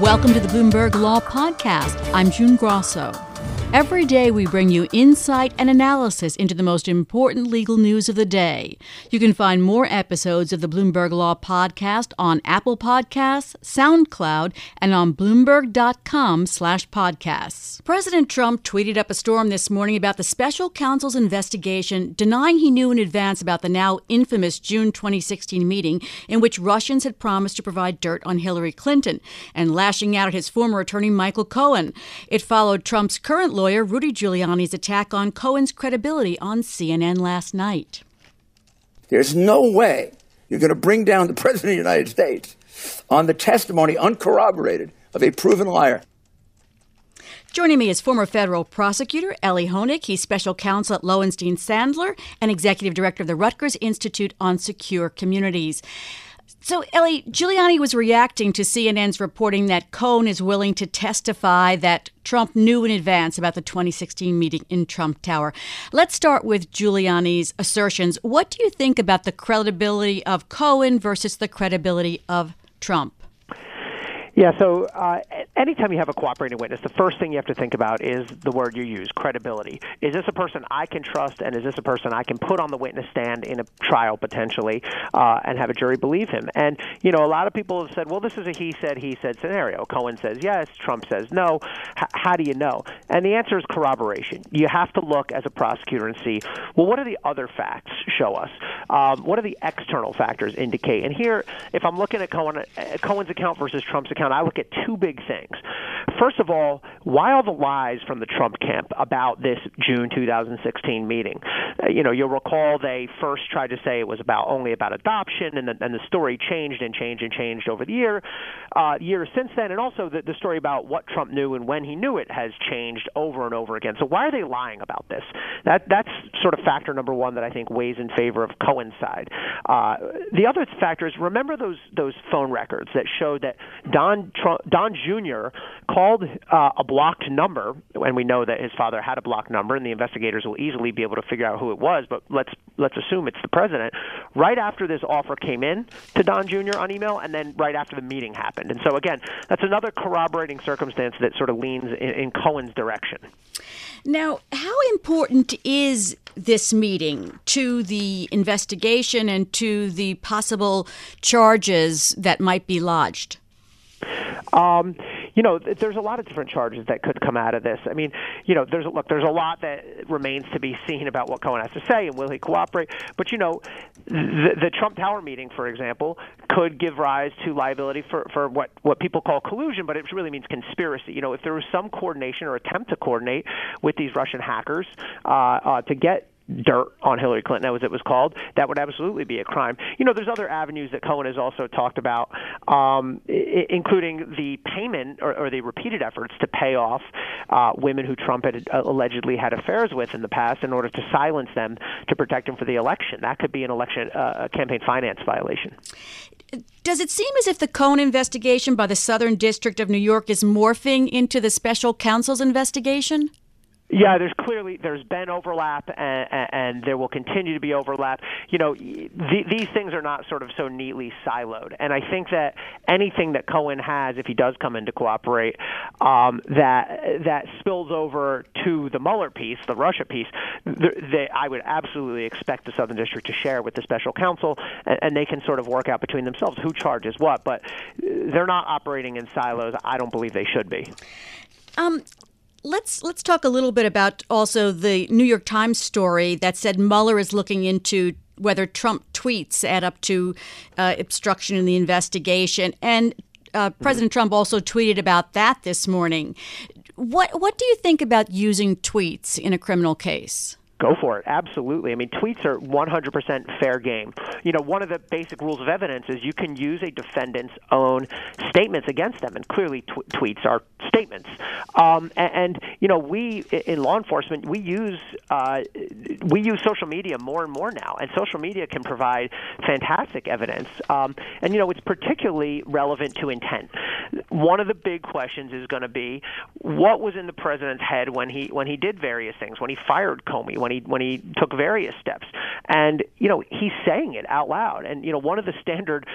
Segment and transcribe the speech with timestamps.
[0.00, 2.12] Welcome to the Bloomberg Law Podcast.
[2.12, 3.12] I'm June Grosso.
[3.72, 8.14] Every day, we bring you insight and analysis into the most important legal news of
[8.14, 8.78] the day.
[9.10, 14.94] You can find more episodes of the Bloomberg Law Podcast on Apple Podcasts, SoundCloud, and
[14.94, 17.84] on Bloomberg.com/podcasts.
[17.84, 22.70] President Trump tweeted up a storm this morning about the special counsel's investigation, denying he
[22.70, 27.56] knew in advance about the now infamous June 2016 meeting in which Russians had promised
[27.56, 29.20] to provide dirt on Hillary Clinton,
[29.54, 31.92] and lashing out at his former attorney Michael Cohen.
[32.28, 38.02] It followed Trump's current lawyer Rudy Giuliani's attack on Cohen's credibility on CNN last night.
[39.08, 40.12] There's no way
[40.48, 42.56] you're going to bring down the President of the United States
[43.08, 46.02] on the testimony, uncorroborated, of a proven liar.
[47.52, 50.04] Joining me is former federal prosecutor Elie Honig.
[50.04, 55.08] He's special counsel at Lowenstein Sandler and executive director of the Rutgers Institute on Secure
[55.08, 55.80] Communities.
[56.60, 62.10] So, Elie, Giuliani was reacting to CNN's reporting that Cohen is willing to testify that
[62.24, 65.52] Trump knew in advance about the 2016 meeting in Trump Tower.
[65.92, 68.18] Let's start with Giuliani's assertions.
[68.22, 73.15] What do you think about the credibility of Cohen versus the credibility of Trump?
[74.36, 75.20] Yeah, so uh,
[75.56, 78.26] anytime you have a cooperating witness, the first thing you have to think about is
[78.44, 79.80] the word you use, credibility.
[80.02, 82.60] Is this a person I can trust, and is this a person I can put
[82.60, 84.82] on the witness stand in a trial potentially
[85.14, 86.50] uh, and have a jury believe him?
[86.54, 88.98] And, you know, a lot of people have said, well, this is a he said,
[88.98, 89.86] he said scenario.
[89.86, 91.60] Cohen says yes, Trump says no.
[91.98, 92.82] H- how do you know?
[93.08, 94.42] And the answer is corroboration.
[94.50, 96.42] You have to look as a prosecutor and see,
[96.76, 98.50] well, what are the other facts show us?
[98.88, 101.04] Um, what are the external factors indicate?
[101.04, 104.58] And here, if I'm looking at Cohen, uh, Cohen's account versus Trump's account, I look
[104.58, 105.56] at two big things.
[106.18, 111.06] First of all, why all the lies from the Trump camp about this June 2016
[111.06, 111.40] meeting?
[111.82, 114.92] Uh, you know, you'll recall they first tried to say it was about only about
[114.92, 118.22] adoption, and the, and the story changed and changed and changed over the year,
[118.74, 121.84] uh, years since then, and also the, the story about what Trump knew and when
[121.84, 123.94] he knew it has changed over and over again.
[123.98, 125.22] So why are they lying about this?
[125.64, 126.08] That that's
[126.42, 129.28] sort of factor number one that I think weighs in favor of Cohen's side.
[129.68, 129.96] Uh,
[130.32, 133.56] the other factor is remember those those phone records that showed that
[133.92, 135.56] Don Trump, Don Jr.
[135.92, 139.76] called uh, a blocked number, and we know that his father had a blocked number,
[139.76, 142.04] and the investigators will easily be able to figure out who it was.
[142.08, 143.94] But let's let's assume it's the president.
[144.34, 146.78] Right after this offer came in to Don Jr.
[146.78, 148.70] on email, and then right after the meeting happened.
[148.70, 153.18] And so again, that's another corroborating circumstance that sort of leans in, in Cohen's direction.
[154.04, 160.86] Now, how important is this meeting to the investigation and to the possible
[161.22, 163.38] charges that might be lodged?
[164.52, 164.94] Um,
[165.36, 167.78] you know, there's a lot of different charges that could come out of this.
[167.88, 168.10] I mean,
[168.46, 171.60] you know, there's look, there's a lot that remains to be seen about what Cohen
[171.60, 172.88] has to say and will he cooperate.
[173.18, 173.60] But you know,
[174.06, 178.70] the, the Trump Tower meeting, for example, could give rise to liability for for what
[178.80, 181.12] what people call collusion, but it really means conspiracy.
[181.12, 183.44] You know, if there was some coordination or attempt to coordinate
[183.82, 184.86] with these Russian hackers
[185.26, 189.24] uh, uh, to get dirt on Hillary Clinton, as it was called, that would absolutely
[189.24, 189.76] be a crime.
[189.98, 192.30] You know, there's other avenues that Cohen has also talked about,
[192.68, 197.02] um, I- including the payment or, or, the repeated efforts to pay off
[197.50, 200.88] uh, women who Trump had uh, allegedly had affairs with in the past in order
[200.88, 201.76] to silence them
[202.08, 203.20] to protect him for the election.
[203.22, 205.76] That could be an election uh, campaign finance violation.
[206.84, 210.30] Does it seem as if the Cohen investigation by the Southern District of New York
[210.30, 213.30] is morphing into the special counsel's investigation?
[213.88, 218.20] Yeah, there's clearly there's been overlap, and, and there will continue to be overlap.
[218.48, 222.30] You know, the, these things are not sort of so neatly siloed, and I think
[222.30, 222.56] that
[222.88, 225.56] anything that Cohen has, if he does come in to cooperate,
[226.00, 230.26] um, that that spills over to the Mueller piece, the Russia piece,
[230.64, 234.98] they, I would absolutely expect the Southern District to share with the special counsel, and,
[235.00, 237.44] and they can sort of work out between themselves who charges what.
[237.44, 237.62] But
[237.98, 239.74] they're not operating in silos.
[239.84, 240.92] I don't believe they should be.
[241.78, 242.02] Um,
[242.62, 246.78] Let's let's talk a little bit about also the New York Times story that said
[246.78, 250.34] Mueller is looking into whether Trump tweets add up to
[250.76, 253.14] uh, obstruction in the investigation, and
[253.54, 253.70] uh.
[253.70, 256.34] President Trump also tweeted about that this morning.
[256.96, 260.56] What what do you think about using tweets in a criminal case?
[260.78, 261.24] Go for it.
[261.26, 261.92] Absolutely.
[261.92, 264.12] I mean, tweets are 100% fair game.
[264.42, 267.54] You know, one of the basic rules of evidence is you can use a defendant's
[267.70, 268.06] own
[268.50, 271.28] statements against them, and clearly tw- tweets are statements.
[271.74, 274.98] Um, and, and, you know, we in law enforcement we use
[275.30, 275.62] uh,
[276.24, 279.30] we use social media more and more now, and social media can provide
[279.66, 280.68] fantastic evidence.
[280.90, 283.70] Um, and you know, it's particularly relevant to intent.
[284.28, 286.22] one of the big questions is going to be
[286.58, 289.76] what was in the president's head when he when he did various things, when he
[289.86, 292.26] fired Comey, when he when he took various steps,
[292.68, 294.84] and you know he's saying it out loud.
[294.84, 296.06] And you know one of the standard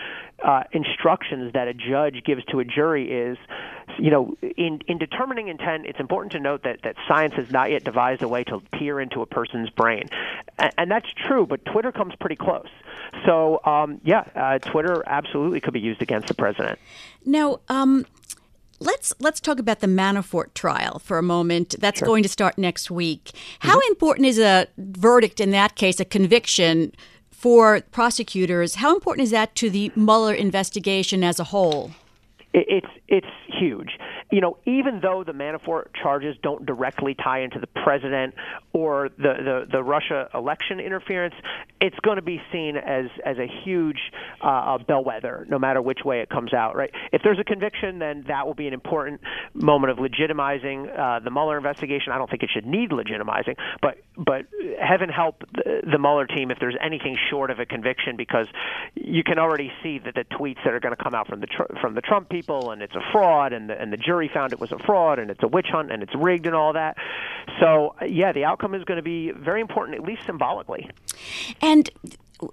[0.44, 3.38] uh, instructions that a judge gives to a jury is,
[3.98, 7.72] you know, in in determining intent, it's important to note that that science has not
[7.72, 10.10] yet devised a way to peer into a person's brain,
[10.58, 11.46] and, and that's true.
[11.46, 12.70] But Twitter comes pretty close.
[13.26, 16.80] So um, yeah, uh, Twitter absolutely could be used against the president.
[17.26, 18.06] Now, um,
[18.82, 21.76] let's let's talk about the Manafort trial for a moment.
[21.80, 22.06] That's sure.
[22.06, 23.32] going to start next week.
[23.60, 23.92] How mm-hmm.
[23.92, 26.94] important is a verdict in that case, a conviction
[27.30, 28.76] for prosecutors?
[28.76, 31.92] How important is that to the Mueller investigation as a whole?
[32.54, 33.98] It's it's huge
[34.32, 38.34] you know, even though the Manafort charges don't directly tie into the president
[38.74, 41.36] or the, the, the Russia election interference,
[41.82, 44.00] it's going to be seen as, as a huge
[44.42, 46.92] uh, bellwether, no matter which way it comes out, right?
[47.12, 49.22] If there's a conviction, then that will be an important
[49.54, 52.14] moment of legitimizing uh, the Mueller investigation.
[52.14, 54.46] I don't think it should need legitimizing, but but
[54.80, 58.48] heaven help the, the Mueller team if there's anything short of a conviction, because
[58.96, 61.48] you can already see that the tweets that are going to come out from the
[61.82, 64.54] from the Trump people, and it's a fraud, and the, and the jury jury found
[64.54, 66.98] it was a fraud and it's a witch hunt and it's rigged and all that.
[67.60, 70.90] So, yeah, the outcome is going to be very important, at least symbolically.
[71.62, 71.90] And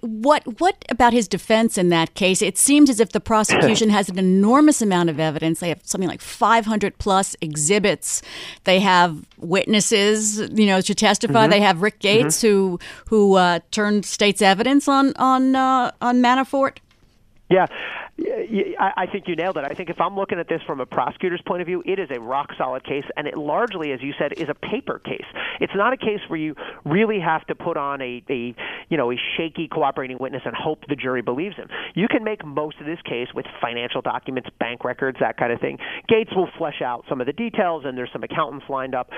[0.02, 2.42] what what about his defense in that case?
[2.42, 5.60] It seems as if the prosecution has an enormous amount of evidence.
[5.60, 8.20] They have something like 500 plus exhibits.
[8.64, 11.44] They have witnesses, you know, to testify.
[11.44, 11.50] Mm-hmm.
[11.50, 12.46] They have Rick Gates, mm-hmm.
[12.48, 16.78] who who uh, turned state's evidence on on uh, on Manafort.
[17.50, 17.66] Yeah,
[18.20, 19.64] I think you nailed it.
[19.64, 22.08] I think if I'm looking at this from a prosecutor's point of view, it is
[22.10, 25.26] a rock solid case, and it largely, as you said, is a paper case.
[25.60, 28.54] It's not a case where you really have to put on a, a
[28.88, 31.68] you know a shaky cooperating witness and hope the jury believes him.
[31.94, 35.60] You can make most of this case with financial documents, bank records, that kind of
[35.60, 35.78] thing.
[36.08, 39.10] Gates will flesh out some of the details, and there's some accountants lined up,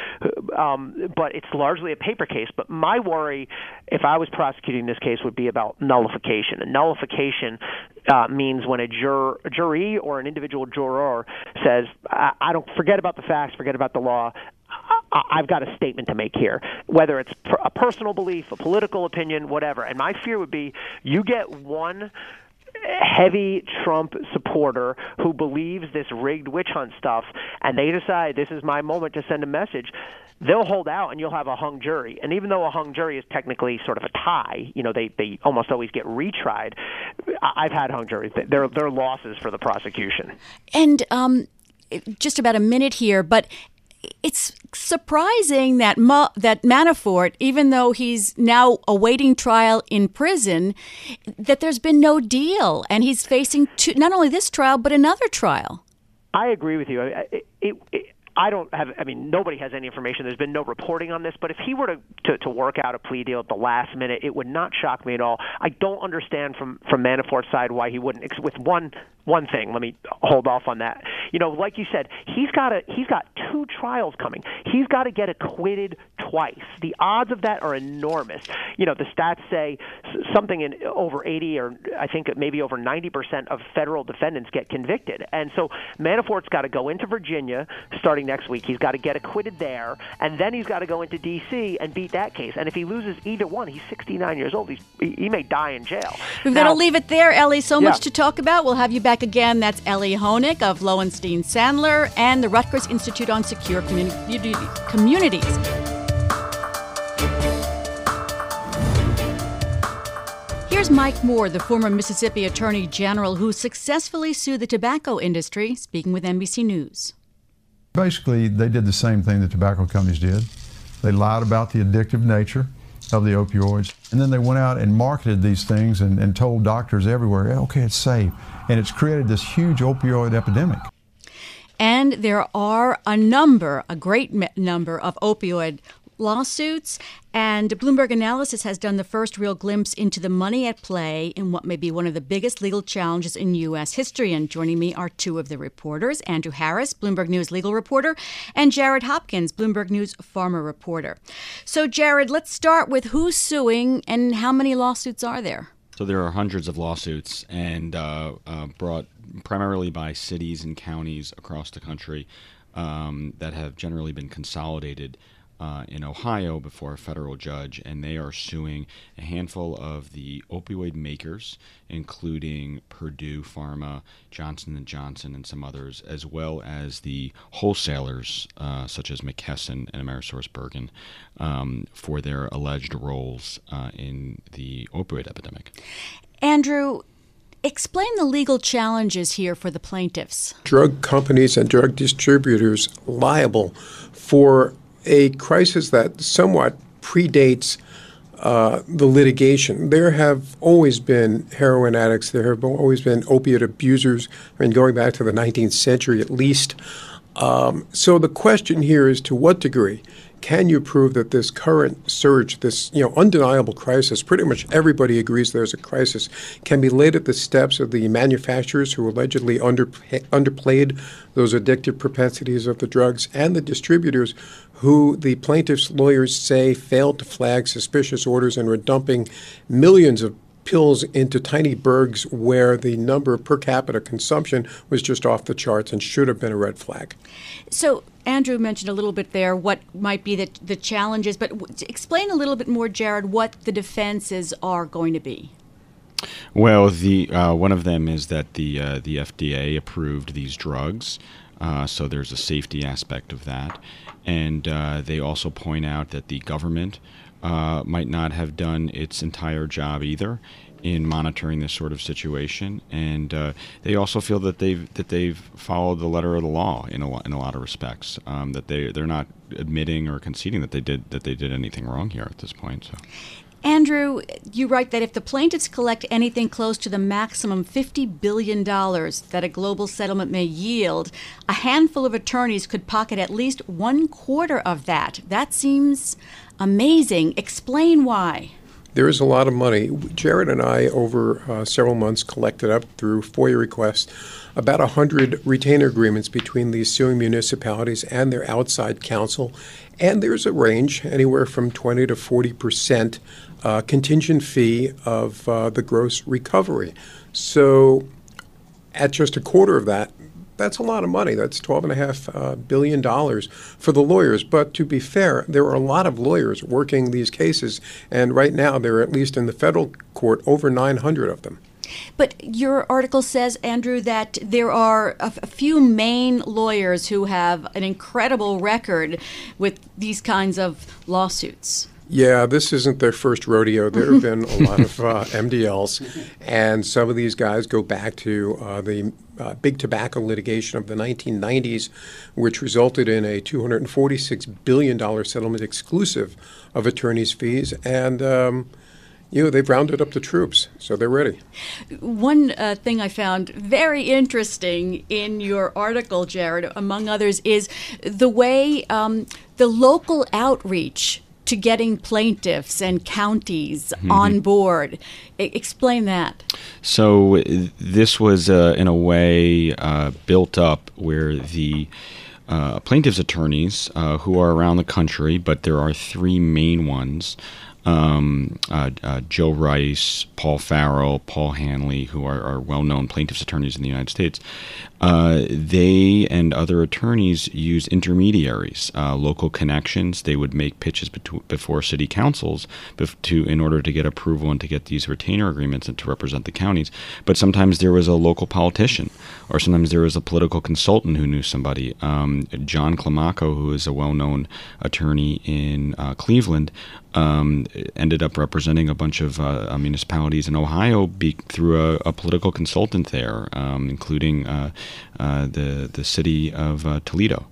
[0.56, 2.49] um, but it's largely a paper case.
[2.55, 3.49] But my worry,
[3.88, 6.61] if I was prosecuting this case, would be about nullification.
[6.61, 7.58] And nullification
[8.11, 11.27] uh, means when a, jur- jury or an individual juror
[11.65, 14.33] says, I-, I don't forget about the facts, forget about the law.
[15.12, 17.33] I've got a statement to make here, whether it's
[17.65, 19.83] a personal belief, a political opinion, whatever.
[19.83, 20.73] And my fear would be
[21.03, 22.12] you get one
[23.01, 27.25] heavy Trump supporter who believes this rigged witch hunt stuff,
[27.61, 29.91] and they decide this is my moment to send a message,
[30.41, 32.19] they'll hold out and you'll have a hung jury.
[32.23, 35.11] And even though a hung jury is technically sort of a tie, you know, they,
[35.19, 36.75] they almost always get retried.
[37.43, 38.33] I've had hung juries.
[38.35, 40.33] They're, they're losses for the prosecution.
[40.73, 41.47] And um,
[42.19, 43.47] just about a minute here, but
[44.23, 50.75] it's surprising that Ma- that Manafort, even though he's now awaiting trial in prison,
[51.37, 55.29] that there's been no deal, and he's facing two, not only this trial but another
[55.29, 55.85] trial.
[56.33, 57.03] I agree with you.
[57.03, 58.88] It, it, it, I don't have.
[58.99, 60.25] I mean, nobody has any information.
[60.25, 61.35] There's been no reporting on this.
[61.41, 63.97] But if he were to, to to work out a plea deal at the last
[63.97, 65.38] minute, it would not shock me at all.
[65.61, 68.25] I don't understand from from Manafort's side why he wouldn't.
[68.43, 68.93] With one
[69.25, 71.03] one thing, let me hold off on that.
[71.32, 74.43] You know, like you said, he's got a he's got two trials coming.
[74.67, 75.97] He's got to get acquitted
[76.31, 76.59] twice.
[76.81, 78.43] The odds of that are enormous.
[78.76, 79.79] You know, the stats say
[80.35, 84.69] something in over 80 or I think maybe over 90 percent of federal defendants get
[84.69, 85.69] convicted, and so
[85.99, 87.67] Manafort's got to go into Virginia
[87.99, 88.65] starting next week.
[88.65, 91.79] He's got to get acquitted there, and then he's got to go into D.C.
[91.81, 92.55] and beat that case.
[92.57, 94.71] And if he loses either one, he's 69 years old.
[94.71, 96.17] He's, he may die in jail.
[96.45, 97.61] We've got to leave it there, Elie.
[97.61, 97.89] So yeah.
[97.89, 98.65] much to talk about.
[98.65, 99.61] We'll have you back again.
[99.61, 105.91] That's Elie Honig of Lowenstein Sandler and the Rutgers Institute on Secure Communi- Communities.
[110.81, 116.11] Here's Mike Moore, the former Mississippi Attorney General who successfully sued the tobacco industry, speaking
[116.11, 117.12] with NBC News.
[117.92, 120.44] Basically, they did the same thing the tobacco companies did.
[121.02, 122.66] They lied about the addictive nature
[123.12, 126.62] of the opioids, and then they went out and marketed these things and, and told
[126.62, 128.32] doctors everywhere, okay, it's safe.
[128.68, 130.78] And it's created this huge opioid epidemic.
[131.80, 135.78] And there are a number, a great number of opioid
[136.21, 136.99] lawsuits,
[137.33, 141.53] and Bloomberg Analysis has done the first real glimpse into the money at play in
[141.53, 143.95] what may be one of the biggest legal challenges in U.S.
[143.95, 144.33] history.
[144.33, 148.17] And joining me are two of the reporters Andrew Harris, Bloomberg News legal reporter,
[148.55, 151.19] and Jared Hopkins, Bloomberg News pharma reporter.
[151.65, 155.71] So, Jared, let's start with who's suing and how many lawsuits are there?
[155.97, 159.07] So, there are hundreds of lawsuits and uh, uh, brought
[159.45, 162.27] primarily by cities and counties across the country
[162.75, 165.17] um, that have generally been consolidated
[165.61, 168.87] uh, in Ohio before a federal judge, and they are suing
[169.19, 176.00] a handful of the opioid makers, including Purdue Pharma, Johnson and Johnson, and some others,
[176.09, 180.88] as well as the wholesalers uh, such as McKesson and AmerisourceBergen,
[181.38, 185.71] um, for their alleged roles uh, in the opioid epidemic.
[186.40, 187.02] Andrew,
[187.62, 190.55] Explain the legal challenges here for the plaintiffs.
[190.64, 193.75] Drug companies and drug distributors liable
[194.12, 194.73] for
[195.07, 197.78] a crisis that somewhat predates
[198.40, 199.90] uh, the litigation.
[199.90, 202.30] There have always been heroin addicts.
[202.30, 204.28] There have always been opiate abusers.
[204.59, 206.75] I mean, going back to the 19th century at least.
[207.37, 210.02] Um, so the question here is to what degree
[210.40, 215.18] can you prove that this current surge, this you know undeniable crisis, pretty much everybody
[215.18, 216.28] agrees there's a crisis,
[216.64, 220.99] can be laid at the steps of the manufacturers who allegedly under, underplayed
[221.35, 224.35] those addictive propensities of the drugs and the distributors
[224.75, 229.28] who the plaintiffs' lawyers say failed to flag suspicious orders and were dumping
[229.68, 235.44] millions of pills into tiny burgs where the number per capita consumption was just off
[235.44, 237.14] the charts and should have been a red flag.
[237.70, 241.75] So, Andrew mentioned a little bit there what might be the, the challenges, but w-
[241.89, 245.50] explain a little bit more, Jared, what the defenses are going to be.
[246.53, 251.19] Well, the uh, one of them is that the uh, the FDA approved these drugs,
[251.61, 253.79] uh, so there's a safety aspect of that,
[254.27, 256.99] and uh, they also point out that the government
[257.43, 260.41] uh, might not have done its entire job either
[260.83, 265.39] in monitoring this sort of situation, and uh, they also feel that they've that they've
[265.55, 268.19] followed the letter of the law in a lot, in a lot of respects.
[268.27, 271.87] Um, that they they're not admitting or conceding that they did that they did anything
[271.87, 272.85] wrong here at this point.
[272.85, 272.95] So.
[273.63, 278.65] Andrew, you write that if the plaintiffs collect anything close to the maximum $50 billion
[278.65, 281.13] that a global settlement may yield,
[281.47, 285.21] a handful of attorneys could pocket at least one quarter of that.
[285.29, 286.17] That seems
[286.59, 287.35] amazing.
[287.37, 288.53] Explain why.
[288.94, 289.88] There is a lot of money.
[290.14, 294.12] Jared and I, over uh, several months, collected up through FOIA requests
[294.56, 299.52] about 100 retainer agreements between these suing municipalities and their outside counsel.
[300.00, 303.20] And there's a range, anywhere from 20 to 40 percent
[303.62, 306.92] uh, contingent fee of uh, the gross recovery.
[307.32, 308.09] So,
[308.94, 310.11] at just a quarter of that,
[310.61, 311.35] that's a lot of money.
[311.35, 313.49] That's twelve and a half uh, billion dollars
[313.79, 314.45] for the lawyers.
[314.45, 318.52] But to be fair, there are a lot of lawyers working these cases, and right
[318.52, 321.59] now there are at least in the federal court over 900 of them.
[322.17, 327.83] But your article says, Andrew, that there are a few main lawyers who have an
[327.83, 329.21] incredible record
[329.59, 331.88] with these kinds of lawsuits.
[332.12, 333.88] Yeah, this isn't their first rodeo.
[333.88, 338.17] There have been a lot of uh, MDLs, and some of these guys go back
[338.17, 341.88] to uh, the uh, big tobacco litigation of the 1990s,
[342.35, 346.35] which resulted in a $246 billion settlement exclusive
[346.75, 347.75] of attorneys' fees.
[347.85, 348.71] And um,
[349.31, 351.38] you know, they've rounded up the troops, so they're ready.
[352.00, 357.69] One uh, thing I found very interesting in your article, Jared, among others, is
[358.02, 359.26] the way um,
[359.59, 364.11] the local outreach to getting plaintiffs and counties mm-hmm.
[364.11, 364.99] on board.
[365.38, 366.42] I- explain that.
[366.80, 367.42] So,
[367.78, 371.88] this was, uh, in a way, uh, built up where the
[372.49, 377.37] uh, plaintiffs' attorneys, uh, who are around the country, but there are three main ones
[377.85, 383.43] um, uh, uh, Joe Rice, Paul Farrell, Paul Hanly, who are, are well known plaintiffs'
[383.43, 384.41] attorneys in the United States,
[385.01, 390.23] uh, they and other attorneys use intermediaries, uh, local connections.
[390.23, 392.69] They would make pitches beto- before city councils
[392.99, 396.09] bef- to in order to get approval and to get these retainer agreements and to
[396.09, 396.91] represent the counties.
[397.25, 399.09] But sometimes there was a local politician,
[399.49, 401.95] or sometimes there was a political consultant who knew somebody.
[402.03, 404.49] Um, John Climaco, who is a well-known
[404.83, 406.71] attorney in uh, Cleveland,
[407.14, 412.12] um, ended up representing a bunch of uh, municipalities in Ohio be- through a, a,
[412.12, 414.71] political consultant there, um, including uh,
[415.19, 417.47] uh, the the city of uh, Toledo.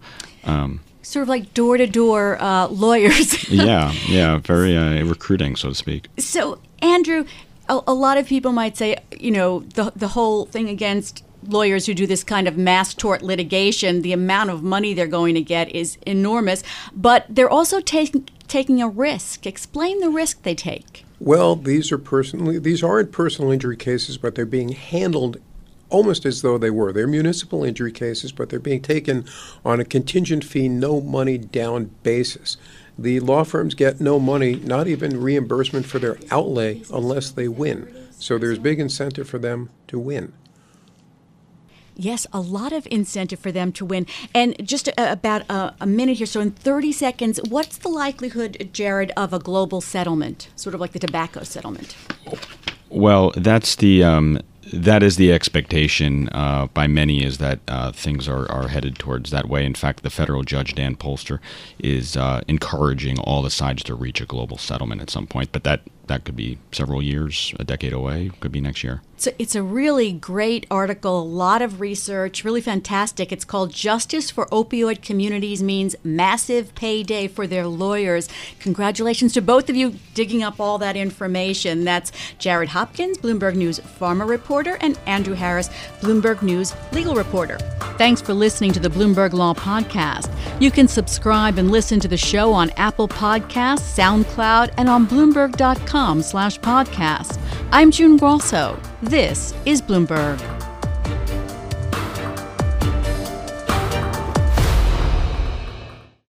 [0.45, 2.39] Um, sort of like door to door
[2.71, 3.49] lawyers.
[3.51, 6.09] yeah, yeah, very uh, recruiting, so to speak.
[6.19, 7.25] So, Andrew,
[7.69, 11.87] a, a lot of people might say, you know, the the whole thing against lawyers
[11.87, 15.43] who do this kind of mass tort litigation, the amount of money they're going to
[15.43, 16.63] get is enormous,
[16.95, 19.47] but they're also taking taking a risk.
[19.47, 21.05] Explain the risk they take.
[21.21, 25.39] Well, these are personally these aren't personal injury cases, but they're being handled
[25.91, 26.93] almost as though they were.
[26.93, 29.25] They're municipal injury cases, but they're being taken
[29.65, 32.57] on a contingent fee, no money down basis.
[32.99, 37.89] The law firms get no money, not even reimbursement for their outlay, unless they win.
[38.19, 40.33] So there's big incentive for them to win.
[42.01, 44.07] Yes, a lot of incentive for them to win.
[44.33, 46.27] And just a, about a, a, minute here.
[46.27, 50.93] So, in 30 seconds, what's the likelihood, Jared, of a global settlement, sort of like
[50.93, 51.97] the tobacco settlement?
[52.89, 54.05] Well, that's the.
[54.05, 54.41] Um,
[54.71, 59.31] that is the expectation uh, by many is that uh, things are, are headed towards
[59.31, 59.65] that way.
[59.65, 61.41] In fact, the federal judge Dan Polster
[61.79, 65.65] is uh, encouraging all the sides to reach a global settlement at some point, but
[65.65, 69.01] that that could be several years, a decade away, could be next year.
[69.21, 73.33] So it's a really great article, a lot of research, really fantastic.
[73.33, 78.29] It's called Justice for Opioid Communities Means Massive Payday for Their Lawyers.
[78.61, 81.83] Congratulations to both of you digging up all that information.
[81.83, 85.69] That's Jared Hopkins, Bloomberg News Pharma reporter, and Andrew Harris,
[86.01, 87.59] Bloomberg News legal reporter.
[87.99, 90.33] Thanks for listening to the Bloomberg Law Podcast.
[90.61, 96.23] You can subscribe and listen to the show on Apple Podcasts, SoundCloud, and on Bloomberg.com
[96.23, 97.41] slash podcast.
[97.73, 98.81] I'm June Grosso.
[99.01, 100.58] This is Bloomberg.